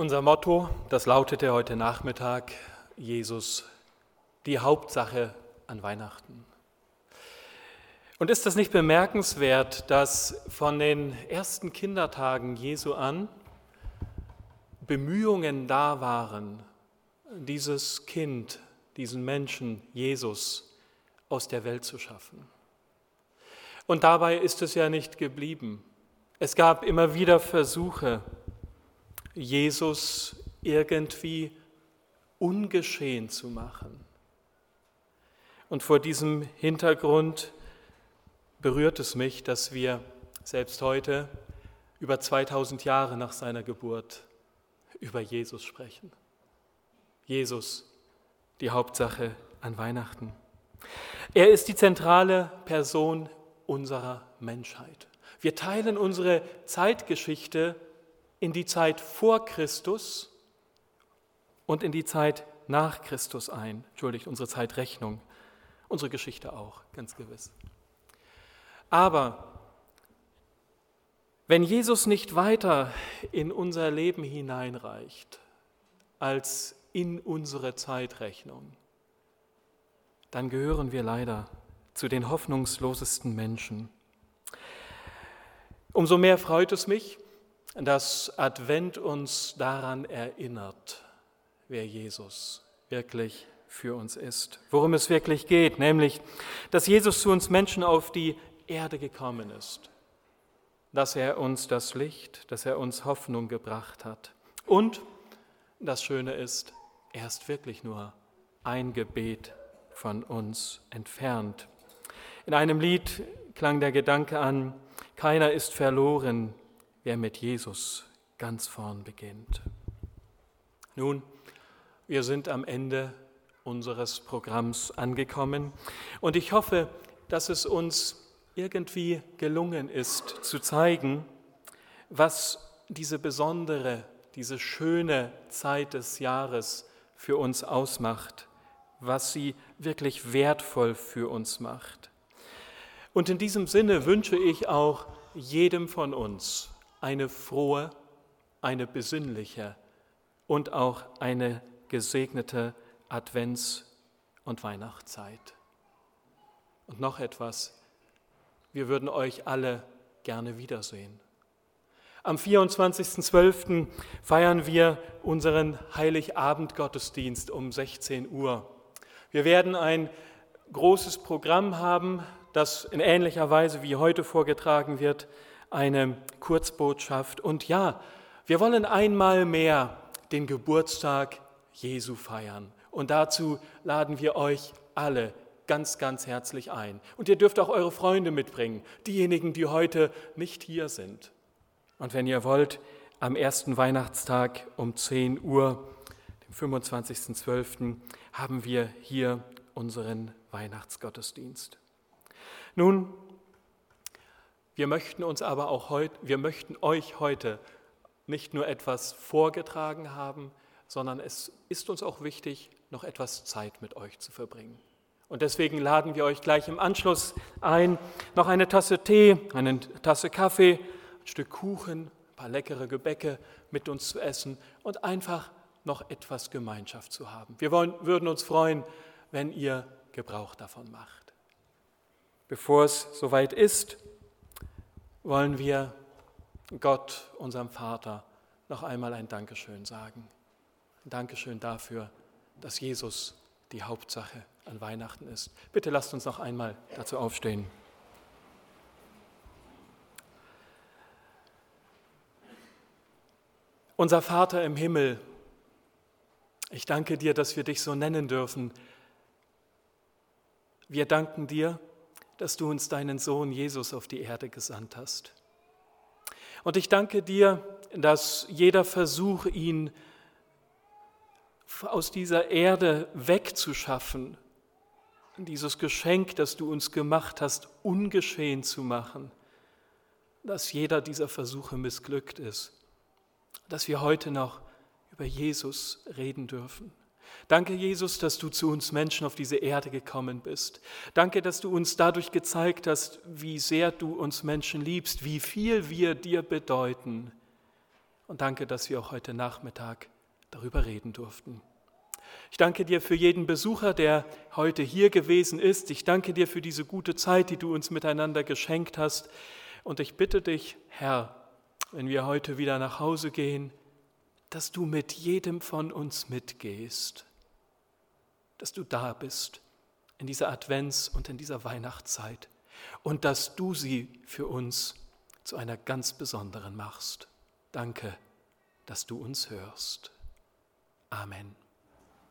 Unser 0.00 0.22
Motto, 0.22 0.70
das 0.88 1.04
lautete 1.04 1.52
heute 1.52 1.76
Nachmittag, 1.76 2.52
Jesus, 2.96 3.66
die 4.46 4.58
Hauptsache 4.58 5.34
an 5.66 5.82
Weihnachten. 5.82 6.46
Und 8.18 8.30
ist 8.30 8.46
das 8.46 8.56
nicht 8.56 8.72
bemerkenswert, 8.72 9.90
dass 9.90 10.40
von 10.48 10.78
den 10.78 11.14
ersten 11.28 11.74
Kindertagen 11.74 12.56
Jesu 12.56 12.94
an 12.94 13.28
Bemühungen 14.86 15.68
da 15.68 16.00
waren, 16.00 16.62
dieses 17.34 18.06
Kind, 18.06 18.58
diesen 18.96 19.22
Menschen, 19.22 19.82
Jesus, 19.92 20.78
aus 21.28 21.46
der 21.46 21.62
Welt 21.64 21.84
zu 21.84 21.98
schaffen? 21.98 22.48
Und 23.86 24.02
dabei 24.02 24.38
ist 24.38 24.62
es 24.62 24.74
ja 24.74 24.88
nicht 24.88 25.18
geblieben. 25.18 25.84
Es 26.38 26.56
gab 26.56 26.84
immer 26.84 27.12
wieder 27.12 27.38
Versuche, 27.38 28.22
Jesus 29.34 30.36
irgendwie 30.62 31.52
ungeschehen 32.38 33.28
zu 33.28 33.48
machen. 33.48 34.04
Und 35.68 35.82
vor 35.82 36.00
diesem 36.00 36.42
Hintergrund 36.56 37.52
berührt 38.60 38.98
es 38.98 39.14
mich, 39.14 39.42
dass 39.44 39.72
wir 39.72 40.02
selbst 40.42 40.82
heute, 40.82 41.28
über 42.00 42.18
2000 42.18 42.84
Jahre 42.84 43.16
nach 43.16 43.32
seiner 43.32 43.62
Geburt, 43.62 44.22
über 45.00 45.20
Jesus 45.20 45.62
sprechen. 45.62 46.10
Jesus, 47.26 47.88
die 48.60 48.70
Hauptsache 48.70 49.34
an 49.60 49.78
Weihnachten. 49.78 50.32
Er 51.34 51.50
ist 51.50 51.68
die 51.68 51.74
zentrale 51.74 52.50
Person 52.64 53.28
unserer 53.66 54.26
Menschheit. 54.40 55.06
Wir 55.40 55.54
teilen 55.54 55.96
unsere 55.96 56.42
Zeitgeschichte 56.64 57.76
in 58.40 58.52
die 58.52 58.64
Zeit 58.64 59.00
vor 59.00 59.44
Christus 59.44 60.32
und 61.66 61.82
in 61.82 61.92
die 61.92 62.04
Zeit 62.04 62.44
nach 62.66 63.02
Christus 63.02 63.50
ein. 63.50 63.84
Entschuldigt, 63.90 64.26
unsere 64.26 64.48
Zeitrechnung, 64.48 65.20
unsere 65.88 66.10
Geschichte 66.10 66.52
auch, 66.54 66.82
ganz 66.94 67.14
gewiss. 67.16 67.52
Aber 68.88 69.46
wenn 71.46 71.62
Jesus 71.62 72.06
nicht 72.06 72.34
weiter 72.34 72.92
in 73.32 73.52
unser 73.52 73.90
Leben 73.90 74.22
hineinreicht 74.22 75.38
als 76.18 76.76
in 76.92 77.18
unsere 77.18 77.74
Zeitrechnung, 77.74 78.76
dann 80.30 80.48
gehören 80.48 80.92
wir 80.92 81.02
leider 81.02 81.48
zu 81.94 82.08
den 82.08 82.30
hoffnungslosesten 82.30 83.34
Menschen. 83.34 83.88
Umso 85.92 86.18
mehr 86.18 86.38
freut 86.38 86.70
es 86.72 86.86
mich, 86.86 87.18
dass 87.74 88.36
Advent 88.38 88.98
uns 88.98 89.54
daran 89.56 90.04
erinnert, 90.04 91.04
wer 91.68 91.86
Jesus 91.86 92.64
wirklich 92.88 93.46
für 93.68 93.94
uns 93.94 94.16
ist, 94.16 94.58
worum 94.70 94.94
es 94.94 95.10
wirklich 95.10 95.46
geht, 95.46 95.78
nämlich, 95.78 96.20
dass 96.70 96.86
Jesus 96.86 97.22
zu 97.22 97.30
uns 97.30 97.50
Menschen 97.50 97.84
auf 97.84 98.10
die 98.10 98.36
Erde 98.66 98.98
gekommen 98.98 99.50
ist, 99.50 99.90
dass 100.92 101.14
er 101.14 101.38
uns 101.38 101.68
das 101.68 101.94
Licht, 101.94 102.50
dass 102.50 102.66
er 102.66 102.78
uns 102.78 103.04
Hoffnung 103.04 103.48
gebracht 103.48 104.04
hat. 104.04 104.32
Und 104.66 105.00
das 105.78 106.02
Schöne 106.02 106.34
ist, 106.34 106.72
er 107.12 107.26
ist 107.26 107.48
wirklich 107.48 107.84
nur 107.84 108.12
ein 108.64 108.92
Gebet 108.92 109.54
von 109.92 110.24
uns 110.24 110.80
entfernt. 110.90 111.68
In 112.46 112.54
einem 112.54 112.80
Lied 112.80 113.22
klang 113.54 113.80
der 113.80 113.92
Gedanke 113.92 114.40
an, 114.40 114.74
keiner 115.16 115.52
ist 115.52 115.72
verloren, 115.74 116.54
wer 117.10 117.16
mit 117.16 117.38
Jesus 117.38 118.04
ganz 118.38 118.68
vorn 118.68 119.02
beginnt. 119.02 119.62
Nun, 120.94 121.24
wir 122.06 122.22
sind 122.22 122.48
am 122.48 122.64
Ende 122.64 123.12
unseres 123.64 124.20
Programms 124.20 124.92
angekommen 124.92 125.72
und 126.20 126.36
ich 126.36 126.52
hoffe, 126.52 126.88
dass 127.26 127.48
es 127.48 127.66
uns 127.66 128.32
irgendwie 128.54 129.22
gelungen 129.38 129.88
ist 129.88 130.44
zu 130.44 130.60
zeigen, 130.60 131.24
was 132.10 132.70
diese 132.88 133.18
besondere, 133.18 134.04
diese 134.36 134.60
schöne 134.60 135.32
Zeit 135.48 135.94
des 135.94 136.20
Jahres 136.20 136.88
für 137.16 137.36
uns 137.38 137.64
ausmacht, 137.64 138.46
was 139.00 139.32
sie 139.32 139.56
wirklich 139.78 140.32
wertvoll 140.32 140.94
für 140.94 141.28
uns 141.28 141.58
macht. 141.58 142.08
Und 143.12 143.28
in 143.28 143.38
diesem 143.38 143.66
Sinne 143.66 144.06
wünsche 144.06 144.36
ich 144.36 144.68
auch 144.68 145.06
jedem 145.34 145.88
von 145.88 146.14
uns 146.14 146.70
eine 147.00 147.28
frohe, 147.28 147.90
eine 148.60 148.86
besinnliche 148.86 149.76
und 150.46 150.72
auch 150.72 151.04
eine 151.20 151.62
gesegnete 151.88 152.74
Advents- 153.08 153.84
und 154.44 154.62
Weihnachtszeit. 154.62 155.54
Und 156.86 157.00
noch 157.00 157.20
etwas, 157.20 157.80
wir 158.72 158.88
würden 158.88 159.08
euch 159.08 159.46
alle 159.46 159.82
gerne 160.22 160.58
wiedersehen. 160.58 161.20
Am 162.22 162.36
24.12. 162.36 163.86
feiern 164.22 164.66
wir 164.66 164.98
unseren 165.22 165.78
Heiligabend-Gottesdienst 165.94 167.50
um 167.50 167.72
16 167.72 168.30
Uhr. 168.30 168.68
Wir 169.30 169.44
werden 169.44 169.74
ein 169.74 170.10
großes 170.72 171.18
Programm 171.22 171.78
haben, 171.78 172.22
das 172.52 172.84
in 172.84 173.00
ähnlicher 173.00 173.48
Weise 173.48 173.82
wie 173.82 173.96
heute 173.96 174.22
vorgetragen 174.22 175.00
wird 175.00 175.28
eine 175.70 176.16
Kurzbotschaft. 176.40 177.40
Und 177.40 177.68
ja, 177.68 178.00
wir 178.46 178.60
wollen 178.60 178.84
einmal 178.84 179.44
mehr 179.44 179.96
den 180.32 180.46
Geburtstag 180.46 181.40
Jesu 181.72 182.14
feiern. 182.14 182.72
Und 182.90 183.10
dazu 183.10 183.58
laden 183.84 184.20
wir 184.20 184.36
euch 184.36 184.72
alle 184.94 185.32
ganz, 185.66 185.98
ganz 185.98 186.26
herzlich 186.26 186.72
ein. 186.72 187.00
Und 187.16 187.28
ihr 187.28 187.36
dürft 187.36 187.60
auch 187.60 187.68
eure 187.68 187.92
Freunde 187.92 188.32
mitbringen, 188.32 188.82
diejenigen, 189.06 189.52
die 189.52 189.66
heute 189.66 190.10
nicht 190.34 190.64
hier 190.64 190.88
sind. 190.88 191.30
Und 191.98 192.12
wenn 192.12 192.26
ihr 192.26 192.42
wollt, 192.42 192.80
am 193.20 193.36
ersten 193.36 193.76
Weihnachtstag 193.76 194.66
um 194.76 194.96
10 194.96 195.40
Uhr, 195.42 195.86
dem 196.48 196.70
25.12., 196.70 197.96
haben 198.32 198.64
wir 198.64 198.88
hier 199.02 199.44
unseren 199.74 200.32
Weihnachtsgottesdienst. 200.50 201.78
Nun, 202.74 203.12
wir 204.80 204.86
möchten 204.86 205.24
uns 205.24 205.42
aber 205.42 205.68
auch 205.68 205.90
heute, 205.90 206.18
wir 206.22 206.38
möchten 206.38 206.74
euch 206.80 207.20
heute 207.20 207.58
nicht 208.26 208.54
nur 208.54 208.66
etwas 208.66 209.12
vorgetragen 209.12 210.14
haben, 210.14 210.52
sondern 210.86 211.20
es 211.20 211.52
ist 211.68 211.90
uns 211.90 212.02
auch 212.02 212.22
wichtig, 212.22 212.70
noch 212.88 213.04
etwas 213.04 213.44
Zeit 213.44 213.82
mit 213.82 213.94
euch 213.96 214.18
zu 214.20 214.32
verbringen. 214.32 214.80
Und 215.28 215.42
deswegen 215.42 215.76
laden 215.76 216.14
wir 216.14 216.24
euch 216.24 216.40
gleich 216.40 216.66
im 216.66 216.78
Anschluss 216.78 217.34
ein, 217.60 217.98
noch 218.34 218.48
eine 218.48 218.68
Tasse 218.68 219.00
Tee, 219.00 219.36
eine 219.52 219.80
Tasse 220.00 220.30
Kaffee, 220.30 220.78
ein 220.80 221.26
Stück 221.26 221.50
Kuchen, 221.50 222.04
ein 222.04 222.36
paar 222.36 222.48
leckere 222.48 222.88
Gebäcke 222.88 223.38
mit 223.70 223.86
uns 223.86 224.08
zu 224.08 224.18
essen 224.18 224.56
und 224.82 225.04
einfach 225.04 225.50
noch 225.84 226.08
etwas 226.08 226.48
Gemeinschaft 226.48 227.12
zu 227.12 227.30
haben. 227.30 227.54
Wir 227.58 227.70
wollen, 227.70 227.92
würden 228.00 228.26
uns 228.28 228.42
freuen, 228.42 228.84
wenn 229.30 229.52
ihr 229.52 229.86
Gebrauch 230.12 230.54
davon 230.54 230.90
macht. 230.90 231.34
Bevor 232.48 232.84
es 232.84 233.08
soweit 233.12 233.52
ist, 233.52 233.98
wollen 235.22 235.58
wir 235.58 235.94
Gott, 236.78 237.30
unserem 237.38 237.68
Vater, 237.68 238.24
noch 238.68 238.82
einmal 238.82 239.12
ein 239.14 239.28
Dankeschön 239.28 239.84
sagen. 239.84 240.26
Ein 241.04 241.10
Dankeschön 241.10 241.60
dafür, 241.60 242.10
dass 242.60 242.80
Jesus 242.80 243.34
die 243.72 243.82
Hauptsache 243.82 244.44
an 244.64 244.80
Weihnachten 244.80 245.26
ist. 245.28 245.50
Bitte 245.72 245.90
lasst 245.90 246.14
uns 246.14 246.24
noch 246.24 246.38
einmal 246.38 246.76
dazu 246.96 247.18
aufstehen. 247.18 247.66
Unser 253.96 254.22
Vater 254.22 254.64
im 254.64 254.76
Himmel, 254.76 255.20
ich 256.70 256.86
danke 256.86 257.18
dir, 257.18 257.34
dass 257.34 257.56
wir 257.56 257.64
dich 257.64 257.82
so 257.82 257.94
nennen 257.94 258.28
dürfen. 258.28 258.72
Wir 260.88 261.04
danken 261.04 261.46
dir, 261.46 261.78
dass 262.40 262.56
du 262.56 262.70
uns 262.70 262.88
deinen 262.88 263.18
Sohn 263.18 263.52
Jesus 263.52 263.92
auf 263.92 264.08
die 264.08 264.20
Erde 264.20 264.48
gesandt 264.48 264.96
hast. 264.96 265.34
Und 266.64 266.78
ich 266.78 266.88
danke 266.88 267.22
dir, 267.22 267.62
dass 267.94 268.46
jeder 268.48 268.84
Versuch, 268.84 269.44
ihn 269.44 269.90
aus 271.82 272.10
dieser 272.10 272.50
Erde 272.50 273.08
wegzuschaffen, 273.12 274.38
dieses 275.36 275.78
Geschenk, 275.78 276.36
das 276.36 276.56
du 276.56 276.70
uns 276.70 276.92
gemacht 276.92 277.42
hast, 277.42 277.68
ungeschehen 277.82 278.62
zu 278.62 278.82
machen, 278.82 279.30
dass 280.42 280.72
jeder 280.72 281.02
dieser 281.02 281.28
Versuche 281.28 281.76
missglückt 281.76 282.38
ist, 282.38 282.72
dass 283.68 283.86
wir 283.86 284.00
heute 284.00 284.30
noch 284.30 284.62
über 285.12 285.24
Jesus 285.24 286.04
reden 286.16 286.46
dürfen. 286.46 286.90
Danke, 287.48 287.72
Jesus, 287.72 288.18
dass 288.18 288.38
du 288.38 288.48
zu 288.48 288.70
uns 288.70 288.92
Menschen 288.92 289.26
auf 289.26 289.34
diese 289.34 289.56
Erde 289.56 289.90
gekommen 289.90 290.40
bist. 290.40 290.80
Danke, 291.14 291.42
dass 291.42 291.60
du 291.60 291.74
uns 291.74 291.96
dadurch 291.96 292.30
gezeigt 292.30 292.86
hast, 292.86 293.20
wie 293.24 293.58
sehr 293.58 293.90
du 293.90 294.14
uns 294.14 294.42
Menschen 294.42 294.80
liebst, 294.80 295.24
wie 295.24 295.40
viel 295.40 295.90
wir 295.90 296.14
dir 296.14 296.42
bedeuten. 296.42 297.32
Und 298.26 298.40
danke, 298.40 298.66
dass 298.66 298.88
wir 298.88 299.00
auch 299.00 299.10
heute 299.10 299.34
Nachmittag 299.34 300.08
darüber 300.50 300.86
reden 300.86 301.12
durften. 301.12 301.60
Ich 302.50 302.56
danke 302.56 302.84
dir 302.84 303.00
für 303.00 303.14
jeden 303.14 303.46
Besucher, 303.46 303.94
der 303.94 304.24
heute 304.54 304.82
hier 304.82 305.10
gewesen 305.10 305.58
ist. 305.58 305.90
Ich 305.90 306.04
danke 306.04 306.32
dir 306.32 306.46
für 306.46 306.60
diese 306.60 306.84
gute 306.84 307.14
Zeit, 307.14 307.50
die 307.50 307.56
du 307.56 307.74
uns 307.74 307.90
miteinander 307.90 308.44
geschenkt 308.44 308.98
hast. 308.98 309.28
Und 309.82 310.00
ich 310.00 310.14
bitte 310.14 310.42
dich, 310.42 310.76
Herr, 310.88 311.34
wenn 311.92 312.08
wir 312.08 312.26
heute 312.26 312.58
wieder 312.58 312.78
nach 312.78 313.00
Hause 313.00 313.30
gehen, 313.30 313.72
dass 314.50 314.72
du 314.72 314.84
mit 314.84 315.12
jedem 315.12 315.60
von 315.60 315.92
uns 315.92 316.28
mitgehst, 316.28 317.24
dass 318.58 318.72
du 318.72 318.84
da 318.84 319.12
bist 319.12 319.60
in 320.18 320.26
dieser 320.26 320.50
Advents- 320.50 321.08
und 321.08 321.28
in 321.28 321.38
dieser 321.38 321.64
Weihnachtszeit 321.64 322.48
und 323.02 323.24
dass 323.24 323.54
du 323.54 323.74
sie 323.74 324.08
für 324.26 324.46
uns 324.46 324.94
zu 325.44 325.56
einer 325.56 325.76
ganz 325.76 326.12
besonderen 326.12 326.76
machst. 326.76 327.28
Danke, 327.72 328.16
dass 328.86 329.06
du 329.06 329.18
uns 329.18 329.50
hörst. 329.50 330.10
Amen. 331.08 331.59